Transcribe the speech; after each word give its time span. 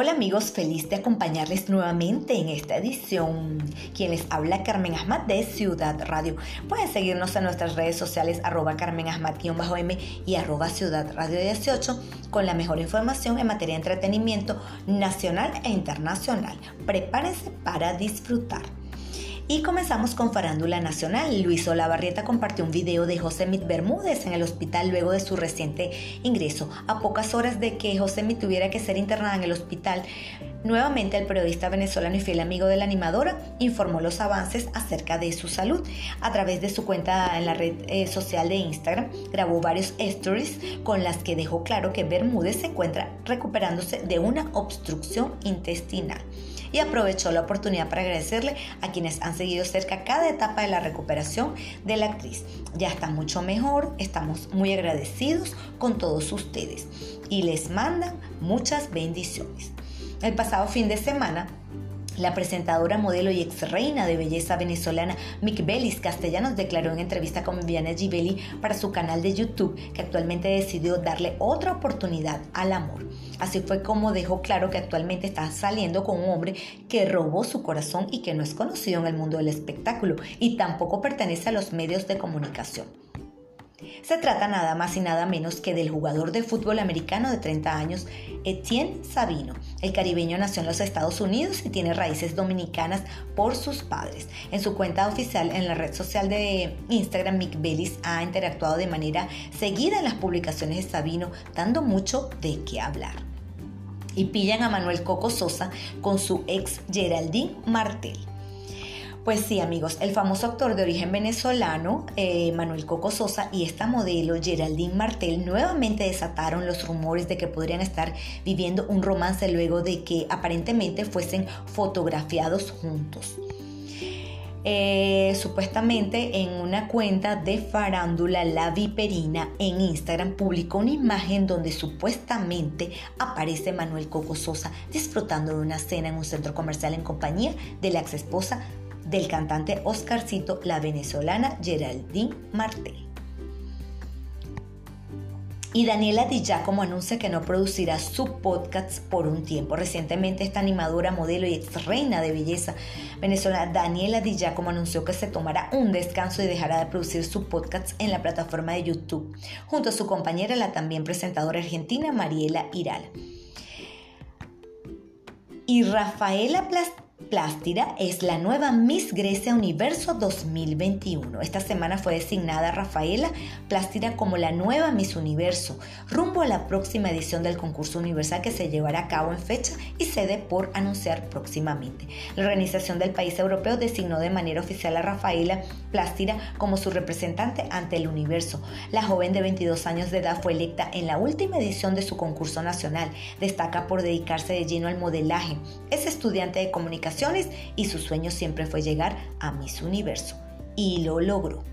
Hola 0.00 0.12
amigos, 0.12 0.52
feliz 0.52 0.88
de 0.88 0.94
acompañarles 0.94 1.68
nuevamente 1.68 2.34
en 2.34 2.48
esta 2.48 2.76
edición. 2.76 3.58
Quien 3.96 4.12
les 4.12 4.26
habla 4.30 4.62
Carmen 4.62 4.94
Ahmad 4.94 5.22
de 5.22 5.42
Ciudad 5.42 6.00
Radio. 6.06 6.36
Pueden 6.68 6.86
seguirnos 6.86 7.34
en 7.34 7.42
nuestras 7.42 7.74
redes 7.74 7.96
sociales 7.96 8.40
arroba 8.44 8.76
Carmen 8.76 9.08
m 9.08 9.98
y 10.24 10.36
arroba 10.36 10.68
Ciudad 10.68 11.12
Radio 11.16 11.40
18 11.40 12.00
con 12.30 12.46
la 12.46 12.54
mejor 12.54 12.78
información 12.78 13.40
en 13.40 13.48
materia 13.48 13.74
de 13.74 13.80
entretenimiento 13.80 14.62
nacional 14.86 15.50
e 15.64 15.70
internacional. 15.70 16.56
Prepárense 16.86 17.50
para 17.64 17.94
disfrutar. 17.94 18.62
Y 19.50 19.62
comenzamos 19.62 20.14
con 20.14 20.30
Farándula 20.30 20.78
Nacional. 20.78 21.40
Luis 21.42 21.66
Olavarrieta 21.66 22.22
compartió 22.22 22.66
un 22.66 22.70
video 22.70 23.06
de 23.06 23.16
José 23.16 23.46
Mit 23.46 23.66
Bermúdez 23.66 24.26
en 24.26 24.34
el 24.34 24.42
hospital 24.42 24.90
luego 24.90 25.10
de 25.10 25.20
su 25.20 25.36
reciente 25.36 25.90
ingreso. 26.22 26.68
A 26.86 27.00
pocas 27.00 27.32
horas 27.32 27.58
de 27.58 27.78
que 27.78 27.98
José 27.98 28.22
Mit 28.22 28.40
tuviera 28.40 28.68
que 28.68 28.78
ser 28.78 28.98
internada 28.98 29.36
en 29.36 29.44
el 29.44 29.52
hospital, 29.52 30.02
nuevamente 30.64 31.16
el 31.16 31.24
periodista 31.24 31.70
venezolano 31.70 32.16
y 32.16 32.20
fiel 32.20 32.40
amigo 32.40 32.66
de 32.66 32.76
la 32.76 32.84
animadora 32.84 33.38
informó 33.58 34.02
los 34.02 34.20
avances 34.20 34.68
acerca 34.74 35.16
de 35.16 35.32
su 35.32 35.48
salud. 35.48 35.82
A 36.20 36.30
través 36.30 36.60
de 36.60 36.68
su 36.68 36.84
cuenta 36.84 37.38
en 37.38 37.46
la 37.46 37.54
red 37.54 37.72
eh, 37.86 38.06
social 38.06 38.50
de 38.50 38.56
Instagram, 38.56 39.08
grabó 39.32 39.62
varios 39.62 39.94
stories 39.96 40.58
con 40.84 41.02
las 41.02 41.16
que 41.16 41.36
dejó 41.36 41.64
claro 41.64 41.94
que 41.94 42.04
Bermúdez 42.04 42.60
se 42.60 42.66
encuentra 42.66 43.08
recuperándose 43.24 44.02
de 44.02 44.18
una 44.18 44.50
obstrucción 44.52 45.36
intestinal 45.42 46.20
y 46.72 46.78
aprovechó 46.78 47.30
la 47.32 47.42
oportunidad 47.42 47.88
para 47.88 48.02
agradecerle 48.02 48.56
a 48.80 48.92
quienes 48.92 49.20
han 49.22 49.36
seguido 49.36 49.64
cerca 49.64 50.04
cada 50.04 50.28
etapa 50.28 50.62
de 50.62 50.68
la 50.68 50.80
recuperación 50.80 51.54
de 51.84 51.96
la 51.96 52.06
actriz. 52.06 52.44
Ya 52.74 52.88
está 52.88 53.10
mucho 53.10 53.42
mejor, 53.42 53.94
estamos 53.98 54.52
muy 54.52 54.72
agradecidos 54.72 55.56
con 55.78 55.98
todos 55.98 56.32
ustedes 56.32 56.86
y 57.28 57.42
les 57.42 57.70
mandan 57.70 58.14
muchas 58.40 58.90
bendiciones. 58.90 59.72
El 60.22 60.34
pasado 60.34 60.66
fin 60.68 60.88
de 60.88 60.96
semana, 60.96 61.46
la 62.18 62.34
presentadora, 62.34 62.98
modelo 62.98 63.30
y 63.30 63.40
ex 63.40 63.70
reina 63.70 64.06
de 64.06 64.16
belleza 64.16 64.56
venezolana 64.56 65.16
Mick 65.40 65.64
Bellis 65.64 66.00
Castellanos 66.00 66.56
declaró 66.56 66.92
en 66.92 66.98
entrevista 66.98 67.44
con 67.44 67.60
Viviana 67.60 67.94
Gibelli 67.94 68.38
para 68.60 68.74
su 68.74 68.92
canal 68.92 69.22
de 69.22 69.34
YouTube 69.34 69.78
que 69.92 70.02
actualmente 70.02 70.48
decidió 70.48 70.98
darle 70.98 71.36
otra 71.38 71.72
oportunidad 71.72 72.40
al 72.52 72.72
amor. 72.72 73.06
Así 73.38 73.60
fue 73.60 73.82
como 73.82 74.12
dejó 74.12 74.42
claro 74.42 74.70
que 74.70 74.78
actualmente 74.78 75.26
está 75.26 75.50
saliendo 75.50 76.04
con 76.04 76.20
un 76.20 76.30
hombre 76.30 76.54
que 76.88 77.08
robó 77.08 77.44
su 77.44 77.62
corazón 77.62 78.06
y 78.10 78.22
que 78.22 78.34
no 78.34 78.42
es 78.42 78.54
conocido 78.54 79.00
en 79.00 79.06
el 79.06 79.14
mundo 79.14 79.38
del 79.38 79.48
espectáculo 79.48 80.16
y 80.38 80.56
tampoco 80.56 81.00
pertenece 81.00 81.48
a 81.48 81.52
los 81.52 81.72
medios 81.72 82.06
de 82.06 82.18
comunicación. 82.18 83.07
Se 84.02 84.18
trata 84.18 84.48
nada 84.48 84.74
más 84.74 84.96
y 84.96 85.00
nada 85.00 85.24
menos 85.24 85.60
que 85.60 85.72
del 85.72 85.88
jugador 85.88 86.32
de 86.32 86.42
fútbol 86.42 86.80
americano 86.80 87.30
de 87.30 87.36
30 87.36 87.76
años, 87.76 88.06
Etienne 88.44 89.04
Sabino. 89.04 89.54
El 89.82 89.92
caribeño 89.92 90.36
nació 90.36 90.62
en 90.62 90.66
los 90.66 90.80
Estados 90.80 91.20
Unidos 91.20 91.62
y 91.64 91.70
tiene 91.70 91.94
raíces 91.94 92.34
dominicanas 92.34 93.02
por 93.36 93.54
sus 93.54 93.84
padres. 93.84 94.28
En 94.50 94.60
su 94.60 94.74
cuenta 94.74 95.06
oficial 95.06 95.52
en 95.52 95.68
la 95.68 95.74
red 95.74 95.94
social 95.94 96.28
de 96.28 96.74
Instagram, 96.88 97.38
Mick 97.38 97.60
Bellis 97.60 98.00
ha 98.02 98.24
interactuado 98.24 98.76
de 98.78 98.88
manera 98.88 99.28
seguida 99.56 99.98
en 99.98 100.04
las 100.04 100.14
publicaciones 100.14 100.84
de 100.84 100.90
Sabino, 100.90 101.30
dando 101.54 101.80
mucho 101.80 102.30
de 102.40 102.64
qué 102.64 102.80
hablar. 102.80 103.14
Y 104.16 104.24
pillan 104.24 104.64
a 104.64 104.70
Manuel 104.70 105.04
Coco 105.04 105.30
Sosa 105.30 105.70
con 106.00 106.18
su 106.18 106.42
ex 106.48 106.80
Geraldine 106.90 107.54
Martel. 107.64 108.18
Pues 109.28 109.40
sí, 109.40 109.60
amigos, 109.60 109.98
el 110.00 110.12
famoso 110.12 110.46
actor 110.46 110.74
de 110.74 110.84
origen 110.84 111.12
venezolano, 111.12 112.06
eh, 112.16 112.50
Manuel 112.52 112.86
Coco 112.86 113.10
Sosa, 113.10 113.50
y 113.52 113.64
esta 113.64 113.86
modelo, 113.86 114.40
Geraldine 114.42 114.94
Martel, 114.94 115.44
nuevamente 115.44 116.04
desataron 116.04 116.64
los 116.64 116.88
rumores 116.88 117.28
de 117.28 117.36
que 117.36 117.46
podrían 117.46 117.82
estar 117.82 118.14
viviendo 118.42 118.86
un 118.88 119.02
romance 119.02 119.46
luego 119.52 119.82
de 119.82 120.02
que 120.02 120.26
aparentemente 120.30 121.04
fuesen 121.04 121.46
fotografiados 121.66 122.70
juntos. 122.70 123.36
Eh, 124.64 125.36
supuestamente 125.38 126.40
en 126.40 126.48
una 126.54 126.88
cuenta 126.88 127.36
de 127.36 127.58
farándula 127.58 128.46
La 128.46 128.70
Viperina 128.70 129.50
en 129.58 129.82
Instagram 129.82 130.36
publicó 130.36 130.78
una 130.78 130.90
imagen 130.90 131.46
donde 131.46 131.70
supuestamente 131.70 132.92
aparece 133.18 133.72
Manuel 133.72 134.08
Coco 134.08 134.34
Sosa 134.34 134.72
disfrutando 134.90 135.52
de 135.52 135.60
una 135.60 135.78
cena 135.78 136.08
en 136.08 136.16
un 136.16 136.24
centro 136.24 136.54
comercial 136.54 136.94
en 136.94 137.02
compañía 137.02 137.54
de 137.80 137.90
la 137.92 138.00
ex 138.00 138.14
esposa 138.14 138.66
del 139.08 139.28
cantante 139.28 139.80
Oscarcito, 139.84 140.60
la 140.64 140.80
venezolana 140.80 141.58
Geraldine 141.62 142.34
Martel. 142.52 143.08
Y 145.74 145.84
Daniela 145.84 146.24
Di 146.24 146.42
Giacomo 146.42 146.80
anuncia 146.80 147.18
que 147.18 147.28
no 147.28 147.42
producirá 147.42 147.98
su 147.98 148.40
podcast 148.40 149.00
por 149.00 149.26
un 149.26 149.44
tiempo. 149.44 149.76
Recientemente 149.76 150.42
esta 150.42 150.60
animadora, 150.60 151.10
modelo 151.10 151.46
y 151.46 151.54
ex 151.54 151.84
reina 151.84 152.22
de 152.22 152.32
belleza 152.32 152.74
venezolana 153.20 153.70
Daniela 153.70 154.22
Di 154.22 154.36
Giacomo 154.36 154.70
anunció 154.70 155.04
que 155.04 155.12
se 155.12 155.26
tomará 155.26 155.68
un 155.72 155.92
descanso 155.92 156.42
y 156.42 156.46
dejará 156.46 156.78
de 156.78 156.86
producir 156.86 157.22
su 157.22 157.48
podcast 157.48 157.90
en 157.98 158.10
la 158.10 158.22
plataforma 158.22 158.72
de 158.72 158.84
YouTube, 158.84 159.36
junto 159.66 159.90
a 159.90 159.92
su 159.92 160.06
compañera, 160.06 160.56
la 160.56 160.72
también 160.72 161.04
presentadora 161.04 161.58
argentina 161.58 162.12
Mariela 162.12 162.66
Iral. 162.72 163.02
Y 165.66 165.82
Rafaela 165.82 166.66
Plas 166.68 166.90
Plástida 167.18 167.96
es 167.98 168.22
la 168.22 168.38
nueva 168.38 168.70
Miss 168.70 169.12
Grecia 169.12 169.52
Universo 169.52 170.14
2021. 170.14 171.40
Esta 171.40 171.58
semana 171.58 171.98
fue 171.98 172.14
designada 172.14 172.70
Rafaela 172.70 173.32
Plástida 173.68 174.16
como 174.16 174.36
la 174.36 174.52
nueva 174.52 174.92
Miss 174.92 175.16
Universo, 175.16 175.80
rumbo 176.08 176.42
a 176.42 176.46
la 176.46 176.68
próxima 176.68 177.10
edición 177.10 177.42
del 177.42 177.56
concurso 177.56 177.98
universal 177.98 178.40
que 178.40 178.52
se 178.52 178.70
llevará 178.70 179.00
a 179.00 179.08
cabo 179.08 179.32
en 179.32 179.38
fecha 179.38 179.74
y 179.98 180.04
sede 180.04 180.38
por 180.38 180.70
anunciar 180.74 181.28
próximamente. 181.28 182.06
La 182.36 182.44
organización 182.44 183.00
del 183.00 183.10
país 183.10 183.36
europeo 183.40 183.76
designó 183.76 184.20
de 184.20 184.30
manera 184.30 184.60
oficial 184.60 184.96
a 184.96 185.02
Rafaela 185.02 185.62
Plástida 185.90 186.54
como 186.56 186.76
su 186.76 186.90
representante 186.90 187.64
ante 187.70 187.96
el 187.96 188.06
universo. 188.06 188.62
La 188.92 189.02
joven 189.02 189.32
de 189.32 189.42
22 189.42 189.88
años 189.88 190.12
de 190.12 190.18
edad 190.18 190.40
fue 190.40 190.52
electa 190.52 190.88
en 190.94 191.08
la 191.08 191.18
última 191.18 191.58
edición 191.58 191.96
de 191.96 192.02
su 192.02 192.16
concurso 192.16 192.62
nacional. 192.62 193.10
Destaca 193.40 193.88
por 193.88 194.02
dedicarse 194.02 194.52
de 194.52 194.66
lleno 194.66 194.86
al 194.86 194.98
modelaje. 194.98 195.56
Es 195.90 196.06
estudiante 196.06 196.60
de 196.60 196.70
comunicación 196.70 197.07
y 197.76 197.84
su 197.86 197.98
sueño 197.98 198.30
siempre 198.30 198.66
fue 198.66 198.82
llegar 198.82 199.16
a 199.40 199.52
Miss 199.52 199.82
Universo. 199.82 200.36
Y 200.76 201.02
lo 201.04 201.20
logró. 201.20 201.64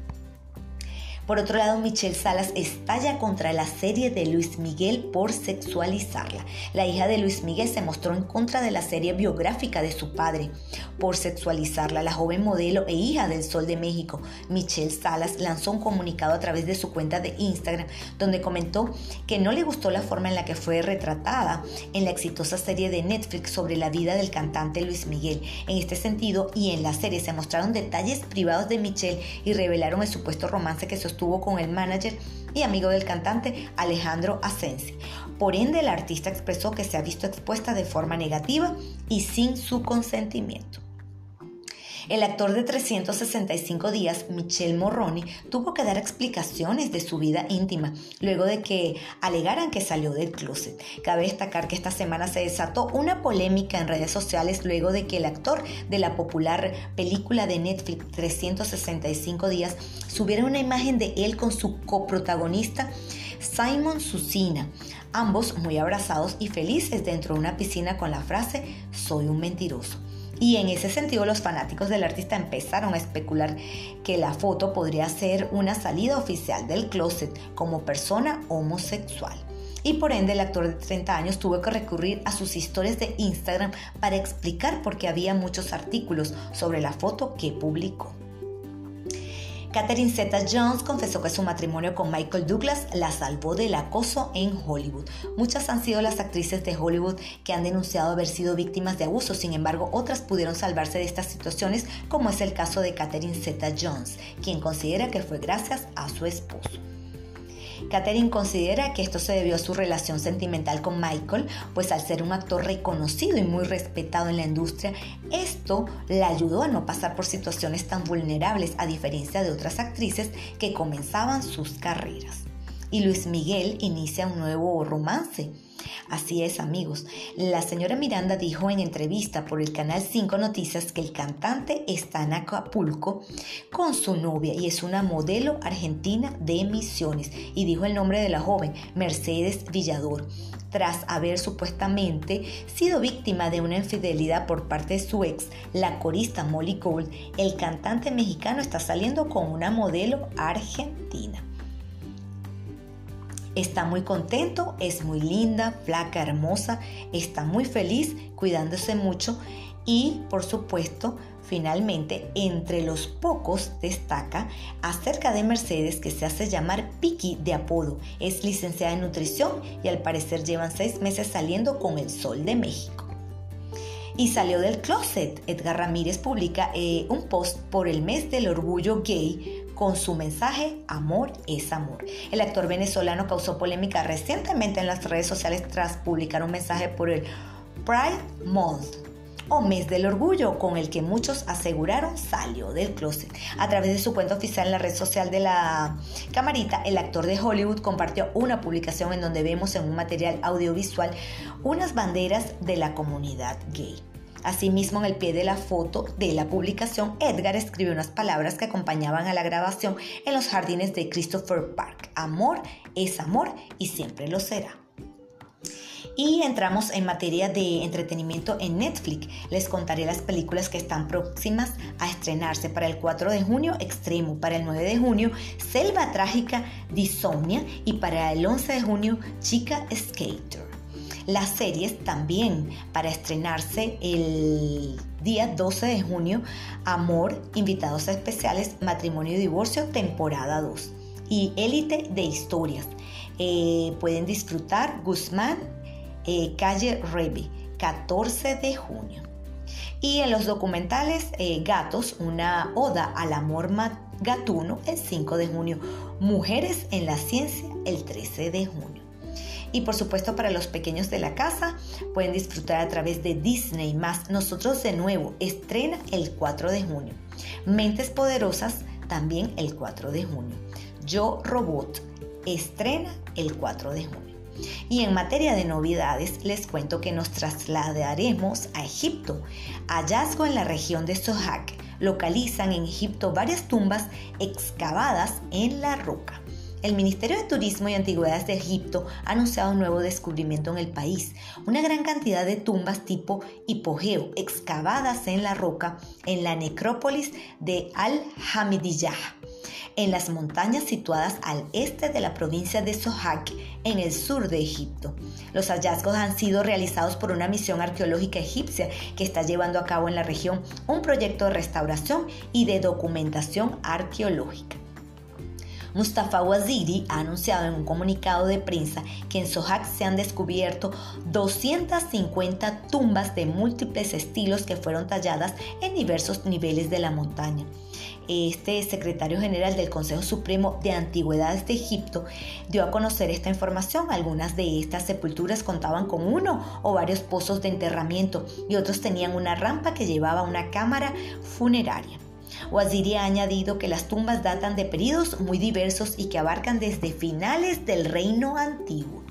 Por 1.25 1.40
otro 1.40 1.58
lado, 1.58 1.80
Michelle 1.80 2.13
Salas 2.13 2.52
estalla 2.53 3.18
contra 3.18 3.52
la 3.52 3.66
serie 3.66 4.12
de 4.12 4.28
Luis 4.28 4.59
Miguel 4.59 5.06
por 5.12 5.34
sexualizarla. 5.34 6.46
La 6.74 6.86
hija 6.86 7.08
de 7.08 7.18
Luis 7.18 7.41
Miguel 7.41 7.68
se 7.68 7.81
mostró 7.81 8.13
en 8.13 8.22
contra 8.22 8.62
de 8.62 8.69
la 8.69 8.84
serie 8.84 9.13
biográfica 9.13 9.81
de 9.81 9.91
su 9.91 10.13
padre 10.13 10.52
por 11.00 11.18
sexualizarla. 11.18 12.03
La 12.03 12.13
joven 12.13 12.44
modelo 12.44 12.86
e 12.88 12.94
hija 12.94 13.28
del 13.28 13.44
Sol 13.44 13.66
de 13.66 13.75
México, 13.75 14.22
Michelle 14.50 14.91
Salas, 14.91 15.40
lanzó 15.40 15.72
un 15.72 15.80
comunicado 15.80 16.31
a 16.36 16.40
través 16.40 16.68
de 16.68 16.75
su 16.75 16.94
cuenta 16.94 17.19
de 17.19 17.34
Instagram 17.40 17.88
donde 18.19 18.42
comentó 18.42 18.94
que 19.25 19.40
no 19.40 19.52
le 19.52 19.63
gustó 19.63 19.90
la 19.90 20.03
forma 20.03 20.30
en 20.30 20.36
la 20.36 20.46
que 20.46 20.53
fue 20.53 20.84
retratada 20.84 21.63
en 21.94 22.06
la 22.06 22.12
exitosa 22.12 22.59
serie 22.59 22.92
de 22.92 23.02
Netflix 23.02 23.50
sobre 23.50 23.78
la 23.78 23.90
vida 23.90 24.13
del 24.13 24.30
cantante 24.30 24.81
Luis 24.81 25.07
Miguel. 25.07 25.42
En 25.68 25.80
este 25.80 25.96
sentido, 25.96 26.52
y 26.53 26.69
en 26.69 26.84
la 26.84 26.94
serie 26.94 27.19
se 27.19 27.34
mostraron 27.34 27.74
detalles 27.74 28.19
privados 28.19 28.69
de 28.69 28.78
Michelle 28.78 29.19
y 29.44 29.53
revelaron 29.53 30.03
el 30.03 30.07
supuesto 30.07 30.47
romance 30.47 30.86
que 30.86 30.97
sostuvo 30.97 31.15
estuvo 31.16 31.40
con 31.40 31.59
el 31.59 31.72
manager 31.72 32.18
y 32.53 32.64
amigo 32.64 32.90
del 32.90 33.06
cantante 33.06 33.70
Alejandro 33.78 34.40
Asensi. 34.44 34.96
Por 35.40 35.56
ende, 35.56 35.80
el 35.80 35.88
artista 35.88 36.30
expresó 36.30 36.72
que 36.72 36.84
se 36.84 36.98
ha 36.98 37.02
visto 37.02 37.26
expuesta 37.26 37.74
de 37.74 37.86
forma 37.86 38.18
negativa 38.18 38.76
y 39.08 39.22
sin 39.22 39.56
su 39.56 39.81
consentimiento. 39.81 40.84
El 42.08 42.22
actor 42.22 42.54
de 42.54 42.62
365 42.62 43.90
días, 43.90 44.26
Michelle 44.30 44.78
Morroni, 44.78 45.24
tuvo 45.50 45.74
que 45.74 45.84
dar 45.84 45.98
explicaciones 45.98 46.92
de 46.92 47.00
su 47.00 47.18
vida 47.18 47.48
íntima 47.50 47.94
luego 48.19 48.46
de 48.46 48.62
que 48.62 48.98
alegaran 49.22 49.72
que 49.72 49.81
salió 49.81 50.12
del 50.12 50.31
closet. 50.31 50.80
Cabe 51.04 51.24
destacar 51.24 51.68
que 51.68 51.75
esta 51.75 51.90
semana 51.90 52.28
se 52.28 52.42
desató 52.42 52.88
una 52.94 53.24
polémica 53.24 53.80
en 53.80 53.88
redes 53.88 54.12
sociales 54.12 54.66
luego 54.66 54.92
de 54.92 55.07
que 55.07 55.18
el 55.18 55.25
actor 55.25 55.63
de 55.90 55.98
la 55.98 56.16
popular 56.16 56.74
película 56.96 57.48
de 57.48 57.57
Netflix 57.57 58.12
365 58.12 59.50
días 59.50 59.75
subiera 60.08 60.46
una 60.46 60.60
imagen 60.60 61.00
de 61.00 61.13
él 61.18 61.38
con 61.38 61.51
su 61.51 61.81
coprotagonista 61.81 62.92
Simon 63.40 64.00
Susina, 64.00 64.68
ambos 65.12 65.58
muy 65.58 65.80
abrazados 65.80 66.36
y 66.40 66.50
felices 66.50 67.04
dentro 67.04 67.34
de 67.34 67.40
una 67.40 67.58
piscina 67.58 67.98
con 67.98 68.12
la 68.12 68.22
frase 68.22 68.63
soy 68.92 69.28
un 69.28 69.40
mentiroso. 69.40 70.05
Y 70.40 70.58
en 70.58 70.70
ese 70.70 70.90
sentido 70.90 71.26
los 71.26 71.42
fanáticos 71.42 71.90
del 71.90 72.04
artista 72.04 72.36
empezaron 72.36 72.94
a 72.94 72.98
especular 72.98 73.56
que 74.04 74.18
la 74.18 74.34
foto 74.34 74.74
podría 74.74 75.08
ser 75.10 75.48
una 75.52 75.76
salida 75.76 76.18
oficial 76.18 76.68
del 76.68 76.90
closet 76.90 77.32
como 77.56 77.82
persona 77.82 78.42
homosexual. 78.50 79.38
Y 79.84 79.94
por 79.94 80.12
ende 80.12 80.34
el 80.34 80.40
actor 80.40 80.68
de 80.68 80.74
30 80.74 81.16
años 81.16 81.38
tuvo 81.38 81.62
que 81.62 81.70
recurrir 81.70 82.22
a 82.26 82.32
sus 82.32 82.56
historias 82.56 82.98
de 82.98 83.14
Instagram 83.18 83.72
para 84.00 84.16
explicar 84.16 84.82
por 84.82 84.98
qué 84.98 85.08
había 85.08 85.36
muchos 85.36 85.74
artículos 85.74 86.34
sobre 86.54 86.82
la 86.82 86.92
foto 86.92 87.36
que 87.36 87.52
publicó. 87.52 88.25
Catherine 89.75 90.10
Zeta-Jones 90.10 90.83
confesó 90.83 91.22
que 91.22 91.30
su 91.30 91.44
matrimonio 91.44 91.95
con 91.95 92.10
Michael 92.10 92.48
Douglas 92.48 92.88
la 92.94 93.12
salvó 93.12 93.56
del 93.56 93.75
acoso 93.75 94.31
en 94.33 94.57
Hollywood. 94.66 95.10
Muchas 95.36 95.68
han 95.68 95.83
sido 95.83 96.01
las 96.01 96.22
actrices 96.22 96.63
de 96.63 96.77
Hollywood 96.77 97.19
que 97.44 97.51
han 97.51 97.66
denunciado 97.66 98.13
haber 98.13 98.25
sido 98.25 98.56
víctimas 98.56 98.98
de 98.98 99.04
abuso, 99.04 99.33
sin 99.33 99.51
embargo 99.51 99.89
otras 99.92 100.22
pudieron 100.22 100.56
salvarse 100.56 101.00
de 101.00 101.04
estas 101.04 101.25
situaciones, 101.25 101.88
como 102.07 102.30
es 102.30 102.39
el 102.39 102.54
caso 102.54 102.80
de 102.80 102.94
Catherine 102.94 103.36
Zeta-Jones, 103.36 104.18
quien 104.42 104.62
considera 104.62 105.12
que 105.12 105.22
fue 105.22 105.39
gracias 105.39 105.89
a 105.98 106.07
su 106.07 106.25
esposo. 106.25 106.80
Catherine 107.90 108.30
considera 108.30 108.94
que 108.94 109.02
esto 109.02 109.20
se 109.20 109.34
debió 109.34 109.56
a 109.56 109.60
su 109.60 109.74
relación 109.74 110.20
sentimental 110.20 110.82
con 110.82 111.00
Michael, 111.00 111.48
pues 111.74 111.92
al 111.92 112.02
ser 112.02 112.24
un 112.24 112.32
actor 112.32 112.66
reconocido 112.66 113.38
y 113.38 113.44
muy 113.44 113.64
respetado 113.64 114.30
en 114.30 114.38
la 114.38 114.46
industria, 114.46 114.94
esto 115.32 115.86
la 116.08 116.28
ayudó 116.28 116.64
a 116.64 116.68
no 116.68 116.86
pasar 116.86 117.16
por 117.16 117.26
situaciones 117.26 117.88
tan 117.88 118.04
vulnerables 118.04 118.74
a 118.78 118.86
diferencia 118.86 119.44
de 119.44 119.52
otras 119.52 119.80
actrices 119.80 120.32
que 120.60 120.74
comenzaban 120.74 121.44
sus 121.44 121.72
carreras. 121.72 122.44
Y 122.92 123.02
Luis 123.02 123.28
Miguel 123.28 123.78
inicia 123.82 124.28
un 124.28 124.40
nuevo 124.40 124.84
romance 124.84 125.52
Así 126.10 126.44
es, 126.44 126.60
amigos. 126.60 127.06
La 127.36 127.62
señora 127.62 127.96
Miranda 127.96 128.38
dijo 128.38 128.70
en 128.70 128.80
entrevista 128.80 129.46
por 129.46 129.62
el 129.62 129.72
canal 129.72 130.02
5 130.02 130.38
Noticias 130.38 130.92
que 130.92 131.02
el 131.02 131.12
cantante 131.12 131.84
está 131.88 132.24
en 132.24 132.34
Acapulco 132.34 133.22
con 133.72 133.94
su 133.94 134.16
novia 134.16 134.54
y 134.54 134.68
es 134.68 134.84
una 134.84 135.04
modelo 135.04 135.60
argentina 135.62 136.34
de 136.40 136.64
Misiones. 136.66 137.32
Y 137.56 137.66
dijo 137.66 137.86
el 137.86 137.94
nombre 137.94 138.22
de 138.22 138.30
la 138.30 138.40
joven, 138.40 138.74
Mercedes 138.96 139.66
Villador 139.72 140.28
tras 140.76 141.06
haber 141.08 141.40
supuestamente 141.40 142.44
sido 142.68 143.00
víctima 143.00 143.50
de 143.50 143.62
una 143.62 143.78
infidelidad 143.78 144.46
por 144.46 144.68
parte 144.68 144.96
de 144.96 145.00
su 145.00 145.24
ex, 145.24 145.48
la 145.72 146.00
corista 146.00 146.44
Molly 146.44 146.80
Gold, 146.82 147.10
el 147.38 147.56
cantante 147.56 148.12
mexicano 148.12 148.60
está 148.60 148.82
saliendo 148.82 149.30
con 149.30 149.50
una 149.50 149.72
modelo 149.72 150.28
argentina. 150.36 151.42
Está 153.56 153.86
muy 153.86 154.02
contento, 154.04 154.75
es 154.80 155.04
muy 155.04 155.22
linda, 155.22 155.80
flaca, 155.86 156.22
hermosa, 156.22 156.80
está 157.13 157.44
muy 157.46 157.66
feliz, 157.66 158.16
cuidándose 158.36 158.96
mucho 158.96 159.40
y 159.86 160.22
por 160.30 160.44
supuesto 160.44 161.18
Finalmente, 161.46 162.31
entre 162.34 162.81
los 162.81 163.06
pocos 163.06 163.72
destaca 163.80 164.50
acerca 164.81 165.31
de 165.31 165.44
Mercedes 165.44 165.98
que 165.98 166.10
se 166.10 166.25
hace 166.25 166.50
llamar 166.50 166.90
Piki 167.00 167.38
de 167.44 167.54
apodo. 167.54 168.00
Es 168.19 168.44
licenciada 168.44 168.94
en 168.94 169.02
nutrición 169.02 169.62
y 169.84 169.88
al 169.90 170.00
parecer 170.00 170.44
llevan 170.44 170.75
seis 170.75 171.01
meses 171.01 171.28
saliendo 171.28 171.78
con 171.78 172.00
el 172.00 172.10
Sol 172.10 172.46
de 172.46 172.56
México. 172.56 173.06
Y 174.18 174.30
salió 174.30 174.60
del 174.60 174.81
closet. 174.81 175.44
Edgar 175.46 175.78
Ramírez 175.78 176.18
publica 176.18 176.72
eh, 176.74 177.06
un 177.10 177.28
post 177.28 177.60
por 177.69 177.88
el 177.88 178.01
mes 178.01 178.31
del 178.31 178.48
orgullo 178.48 179.04
gay 179.04 179.55
con 179.75 179.95
su 179.95 180.16
mensaje 180.16 180.77
Amor 180.88 181.33
es 181.48 181.72
amor. 181.72 182.04
El 182.31 182.42
actor 182.42 182.68
venezolano 182.68 183.27
causó 183.27 183.57
polémica 183.57 184.04
recientemente 184.04 184.80
en 184.80 184.88
las 184.88 185.04
redes 185.04 185.27
sociales 185.27 185.68
tras 185.68 185.98
publicar 185.98 186.42
un 186.42 186.51
mensaje 186.51 186.89
por 186.89 187.10
el 187.10 187.24
Pride 187.86 188.45
Month 188.45 188.95
o 189.50 189.62
mes 189.62 189.88
del 189.88 190.06
orgullo 190.06 190.57
con 190.57 190.77
el 190.77 190.89
que 190.89 191.01
muchos 191.01 191.44
aseguraron 191.48 192.18
salió 192.18 192.72
del 192.72 192.95
closet. 192.95 193.31
A 193.60 193.69
través 193.69 193.92
de 193.92 194.00
su 194.00 194.13
cuenta 194.13 194.36
oficial 194.36 194.68
en 194.68 194.72
la 194.72 194.77
red 194.80 194.95
social 194.95 195.30
de 195.30 195.42
la 195.42 195.98
camarita, 196.33 196.81
el 196.83 196.98
actor 196.98 197.25
de 197.27 197.39
Hollywood 197.39 197.81
compartió 197.81 198.31
una 198.33 198.62
publicación 198.62 199.13
en 199.13 199.22
donde 199.22 199.44
vemos 199.44 199.75
en 199.75 199.83
un 199.83 199.95
material 199.95 200.39
audiovisual 200.42 201.12
unas 201.63 201.94
banderas 201.94 202.56
de 202.62 202.77
la 202.77 202.95
comunidad 202.95 203.57
gay. 203.72 204.01
Asimismo, 204.45 205.00
en 205.00 205.06
el 205.06 205.15
pie 205.15 205.33
de 205.33 205.44
la 205.44 205.57
foto 205.57 206.06
de 206.19 206.31
la 206.33 206.47
publicación, 206.47 207.15
Edgar 207.19 207.56
escribió 207.56 207.92
unas 207.92 208.09
palabras 208.09 208.53
que 208.53 208.65
acompañaban 208.65 209.25
a 209.25 209.33
la 209.33 209.42
grabación 209.42 209.95
en 210.24 210.36
los 210.36 210.50
jardines 210.50 210.94
de 210.94 211.09
Christopher 211.09 211.74
Park. 211.74 212.12
Amor 212.13 212.62
es 212.94 213.19
amor 213.19 213.56
y 213.80 213.88
siempre 213.88 214.27
lo 214.27 214.39
será. 214.39 214.77
Y 216.15 216.44
entramos 216.44 216.92
en 216.92 217.06
materia 217.06 217.50
de 217.50 217.83
entretenimiento 217.83 218.57
en 218.59 218.77
Netflix. 218.77 219.27
Les 219.50 219.68
contaré 219.68 220.06
las 220.06 220.21
películas 220.21 220.69
que 220.69 220.77
están 220.77 221.07
próximas 221.07 221.74
a 221.98 222.07
estrenarse 222.07 222.69
para 222.69 222.86
el 222.86 222.98
4 222.98 223.31
de 223.31 223.41
junio, 223.41 223.74
Extremo, 223.80 224.39
para 224.39 224.57
el 224.57 224.65
9 224.65 224.83
de 224.83 224.98
junio, 224.98 225.31
Selva 225.57 226.12
Trágica, 226.12 226.63
Disomnia 226.94 227.65
y 227.83 227.94
para 227.94 228.31
el 228.31 228.45
11 228.45 228.74
de 228.74 228.81
junio, 228.81 229.19
Chica 229.41 229.88
Skater. 229.91 230.75
Las 231.27 231.50
series 231.50 232.04
también 232.04 232.69
para 232.94 233.10
estrenarse 233.10 233.98
el 234.00 235.01
día 235.24 235.48
12 235.48 235.88
de 235.88 236.01
junio, 236.04 236.44
Amor, 236.86 237.42
Invitados 237.56 238.07
Especiales, 238.07 238.75
Matrimonio 238.81 239.33
y 239.33 239.38
Divorcio, 239.38 239.86
temporada 239.86 240.62
2. 240.62 240.92
Y 241.27 241.51
Élite 241.56 242.10
de 242.12 242.22
Historias. 242.22 242.86
Eh, 243.39 243.95
pueden 244.00 244.27
disfrutar 244.27 245.01
Guzmán, 245.04 245.57
eh, 246.25 246.54
Calle 246.60 247.01
Rebe, 247.12 247.50
14 247.80 248.57
de 248.57 248.75
junio. 248.75 249.24
Y 250.01 250.19
en 250.19 250.30
los 250.30 250.45
documentales 250.45 251.30
eh, 251.39 251.63
Gatos, 251.63 252.18
una 252.19 252.72
oda 252.75 253.12
al 253.16 253.33
amor 253.33 253.72
gatuno, 254.22 254.77
el 254.86 255.00
5 255.00 255.38
de 255.38 255.48
junio. 255.48 255.80
Mujeres 256.19 256.86
en 256.92 257.07
la 257.07 257.18
ciencia, 257.18 257.68
el 257.86 258.04
13 258.04 258.51
de 258.51 258.68
junio. 258.68 259.05
Y 259.71 259.81
por 259.81 259.95
supuesto 259.95 260.35
para 260.35 260.51
los 260.51 260.67
pequeños 260.67 261.09
de 261.09 261.19
la 261.19 261.35
casa 261.35 261.77
pueden 262.13 262.33
disfrutar 262.33 262.81
a 262.81 262.88
través 262.88 263.23
de 263.23 263.35
Disney. 263.35 263.97
Nosotros 264.29 264.83
de 264.83 264.94
nuevo 264.94 265.33
estrena 265.39 266.00
el 266.12 266.31
4 266.31 266.71
de 266.71 266.83
junio. 266.83 267.13
Mentes 267.65 268.09
Poderosas 268.09 268.79
también 269.07 269.53
el 269.57 269.75
4 269.75 270.12
de 270.12 270.23
junio. 270.23 270.56
Yo 271.06 271.41
Robot 271.44 272.01
estrena 272.45 273.13
el 273.35 273.56
4 273.56 273.91
de 273.91 274.06
junio. 274.06 274.35
Y 274.89 275.01
en 275.01 275.13
materia 275.13 275.53
de 275.53 275.65
novedades, 275.65 276.45
les 276.45 276.65
cuento 276.67 277.01
que 277.01 277.12
nos 277.12 277.29
trasladaremos 277.31 278.69
a 278.73 278.85
Egipto. 278.85 279.41
Hallazgo 279.88 280.45
en 280.45 280.56
la 280.56 280.63
región 280.63 281.06
de 281.06 281.15
Sohag. 281.15 281.65
Localizan 282.00 282.71
en 282.71 282.83
Egipto 282.83 283.33
varias 283.33 283.67
tumbas 283.67 284.07
excavadas 284.39 285.41
en 285.51 285.81
la 285.81 285.95
roca. 285.97 286.41
El 286.86 286.94
Ministerio 286.94 287.38
de 287.38 287.46
Turismo 287.46 287.90
y 287.90 287.96
Antigüedades 287.96 288.46
de 288.46 288.54
Egipto 288.54 289.08
ha 289.26 289.32
anunciado 289.32 289.72
un 289.72 289.80
nuevo 289.80 290.02
descubrimiento 290.02 290.70
en 290.70 290.78
el 290.78 290.88
país, 290.88 291.34
una 291.66 291.82
gran 291.82 292.04
cantidad 292.04 292.46
de 292.46 292.58
tumbas 292.58 293.06
tipo 293.06 293.44
hipogeo 293.66 294.30
excavadas 294.36 295.26
en 295.26 295.42
la 295.42 295.56
roca 295.56 295.98
en 296.28 296.44
la 296.44 296.56
necrópolis 296.56 297.32
de 297.60 297.92
Al-Hamidiyah, 297.96 299.16
en 299.96 300.12
las 300.12 300.30
montañas 300.30 300.84
situadas 300.84 301.38
al 301.42 301.66
este 301.74 302.10
de 302.10 302.20
la 302.20 302.36
provincia 302.36 302.84
de 302.84 302.94
Sohag, 302.94 303.46
en 303.84 303.98
el 303.98 304.12
sur 304.13 304.48
de 304.48 304.60
Egipto. 304.60 305.15
Los 305.54 305.72
hallazgos 305.72 306.13
han 306.13 306.38
sido 306.38 306.62
realizados 306.62 307.15
por 307.15 307.32
una 307.32 307.48
misión 307.48 307.82
arqueológica 307.82 308.38
egipcia 308.38 308.89
que 309.18 309.24
está 309.24 309.42
llevando 309.42 309.80
a 309.80 309.86
cabo 309.86 310.08
en 310.08 310.13
la 310.13 310.22
región 310.22 310.62
un 310.86 311.01
proyecto 311.01 311.46
de 311.46 311.54
restauración 311.54 312.27
y 312.54 312.65
de 312.65 312.80
documentación 312.80 313.80
arqueológica. 313.82 314.85
Mustafa 315.96 316.44
Waziri 316.44 317.06
ha 317.08 317.22
anunciado 317.22 317.68
en 317.68 317.74
un 317.74 317.86
comunicado 317.86 318.48
de 318.48 318.60
prensa 318.60 319.02
que 319.30 319.40
en 319.40 319.48
Sohag 319.48 319.86
se 319.86 320.04
han 320.04 320.18
descubierto 320.18 320.92
250 321.32 322.82
tumbas 322.92 323.34
de 323.34 323.46
múltiples 323.46 324.14
estilos 324.14 324.64
que 324.64 324.75
fueron 324.75 325.08
talladas 325.08 325.54
en 325.82 325.96
diversos 325.96 326.46
niveles 326.46 326.90
de 326.90 327.00
la 327.00 327.12
montaña. 327.12 327.66
Este 328.28 328.84
secretario 328.84 329.40
general 329.40 329.78
del 329.78 329.90
Consejo 329.90 330.22
Supremo 330.22 330.82
de 330.84 330.92
Antigüedades 330.92 331.66
de 331.66 331.75
Egipto 331.75 332.25
dio 332.68 332.84
a 332.84 332.92
conocer 332.92 333.30
esta 333.30 333.48
información. 333.48 334.08
Algunas 334.10 334.58
de 334.58 334.82
estas 334.82 335.04
sepulturas 335.04 335.64
contaban 335.64 336.08
con 336.08 336.28
uno 336.28 336.62
o 336.84 336.92
varios 336.92 337.20
pozos 337.20 337.62
de 337.62 337.70
enterramiento 337.70 338.46
y 338.68 338.75
otros 338.75 339.00
tenían 339.00 339.34
una 339.34 339.56
rampa 339.56 339.94
que 339.94 340.08
llevaba 340.08 340.42
una 340.42 340.72
cámara 340.72 341.14
funeraria. 341.42 342.25
Waziri 342.71 343.15
ha 343.15 343.25
añadido 343.25 343.77
que 343.77 343.88
las 343.88 344.07
tumbas 344.07 344.43
datan 344.43 344.75
de 344.75 344.85
periodos 344.85 345.39
muy 345.39 345.57
diversos 345.57 346.15
y 346.17 346.25
que 346.25 346.39
abarcan 346.39 346.79
desde 346.79 347.12
finales 347.12 347.85
del 347.85 348.05
reino 348.05 348.57
antiguo. 348.57 349.24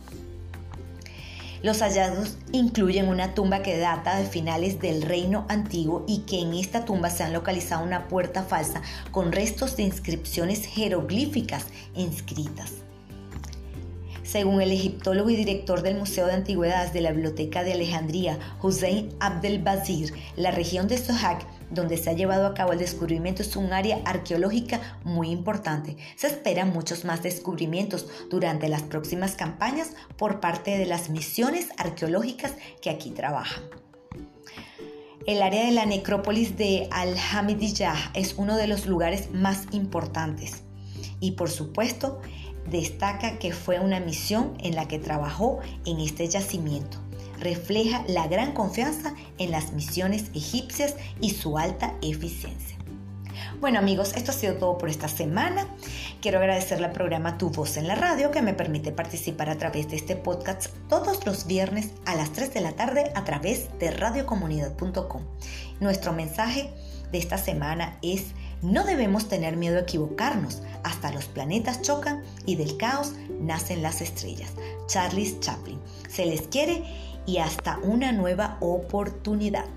Los 1.64 1.80
hallazgos 1.80 2.36
incluyen 2.52 3.08
una 3.08 3.32
tumba 3.32 3.62
que 3.62 3.78
data 3.78 4.18
de 4.18 4.26
finales 4.26 4.80
del 4.80 5.00
reino 5.00 5.46
antiguo 5.48 6.04
y 6.06 6.18
que 6.26 6.40
en 6.40 6.52
esta 6.52 6.84
tumba 6.84 7.08
se 7.08 7.22
han 7.22 7.32
localizado 7.32 7.82
una 7.82 8.06
puerta 8.06 8.42
falsa 8.42 8.82
con 9.10 9.32
restos 9.32 9.74
de 9.74 9.84
inscripciones 9.84 10.66
jeroglíficas 10.66 11.64
inscritas. 11.94 12.84
Según 14.24 14.60
el 14.60 14.72
egiptólogo 14.72 15.30
y 15.30 15.36
director 15.36 15.80
del 15.80 15.96
Museo 15.96 16.26
de 16.26 16.34
Antigüedades 16.34 16.92
de 16.92 17.00
la 17.00 17.12
Biblioteca 17.12 17.64
de 17.64 17.72
Alejandría, 17.72 18.38
Hussein 18.62 19.14
Abdelbazir, 19.20 20.12
la 20.36 20.50
región 20.50 20.86
de 20.86 20.98
Sohag 20.98 21.46
donde 21.70 21.96
se 21.96 22.10
ha 22.10 22.14
llevado 22.14 22.46
a 22.46 22.54
cabo 22.54 22.72
el 22.72 22.78
descubrimiento 22.78 23.42
es 23.42 23.56
un 23.56 23.72
área 23.72 24.00
arqueológica 24.04 24.98
muy 25.04 25.30
importante. 25.30 25.96
Se 26.16 26.26
esperan 26.26 26.72
muchos 26.72 27.04
más 27.04 27.22
descubrimientos 27.22 28.06
durante 28.30 28.68
las 28.68 28.82
próximas 28.82 29.34
campañas 29.36 29.92
por 30.16 30.40
parte 30.40 30.78
de 30.78 30.86
las 30.86 31.10
misiones 31.10 31.68
arqueológicas 31.76 32.52
que 32.80 32.90
aquí 32.90 33.10
trabajan. 33.10 33.62
El 35.26 35.40
área 35.40 35.64
de 35.64 35.72
la 35.72 35.86
necrópolis 35.86 36.58
de 36.58 36.86
Al-Hamidiyah 36.90 38.12
es 38.12 38.34
uno 38.36 38.56
de 38.56 38.66
los 38.66 38.84
lugares 38.84 39.30
más 39.32 39.66
importantes 39.72 40.64
y 41.18 41.32
por 41.32 41.48
supuesto 41.48 42.20
destaca 42.70 43.38
que 43.38 43.52
fue 43.52 43.80
una 43.80 44.00
misión 44.00 44.52
en 44.60 44.74
la 44.74 44.86
que 44.86 44.98
trabajó 44.98 45.60
en 45.86 46.00
este 46.00 46.28
yacimiento. 46.28 47.03
Refleja 47.38 48.04
la 48.08 48.26
gran 48.26 48.52
confianza 48.52 49.14
en 49.38 49.50
las 49.50 49.72
misiones 49.72 50.30
egipcias 50.34 50.94
y 51.20 51.30
su 51.30 51.58
alta 51.58 51.94
eficiencia. 52.02 52.74
Bueno 53.60 53.78
amigos, 53.78 54.12
esto 54.14 54.30
ha 54.30 54.34
sido 54.34 54.56
todo 54.56 54.78
por 54.78 54.88
esta 54.88 55.08
semana. 55.08 55.66
Quiero 56.20 56.38
agradecerle 56.38 56.86
al 56.86 56.92
programa 56.92 57.38
Tu 57.38 57.50
Voz 57.50 57.76
en 57.76 57.88
la 57.88 57.94
Radio 57.94 58.30
que 58.30 58.42
me 58.42 58.54
permite 58.54 58.92
participar 58.92 59.48
a 59.48 59.56
través 59.56 59.88
de 59.88 59.96
este 59.96 60.16
podcast 60.16 60.66
todos 60.88 61.24
los 61.26 61.46
viernes 61.46 61.90
a 62.04 62.14
las 62.14 62.32
3 62.32 62.52
de 62.52 62.60
la 62.60 62.72
tarde 62.72 63.10
a 63.14 63.24
través 63.24 63.68
de 63.78 63.90
radiocomunidad.com. 63.90 65.22
Nuestro 65.80 66.12
mensaje 66.12 66.70
de 67.10 67.18
esta 67.18 67.38
semana 67.38 67.98
es 68.02 68.26
no 68.62 68.84
debemos 68.84 69.28
tener 69.28 69.56
miedo 69.56 69.76
a 69.76 69.82
equivocarnos, 69.82 70.62
hasta 70.82 71.12
los 71.12 71.26
planetas 71.26 71.82
chocan 71.82 72.22
y 72.46 72.56
del 72.56 72.76
caos 72.76 73.12
nacen 73.40 73.82
las 73.82 74.00
estrellas. 74.00 74.50
Charles 74.86 75.38
Chaplin. 75.40 75.78
Se 76.08 76.26
les 76.26 76.42
quiere 76.42 76.82
y 77.26 77.38
hasta 77.38 77.78
una 77.82 78.12
nueva 78.12 78.56
oportunidad. 78.60 79.68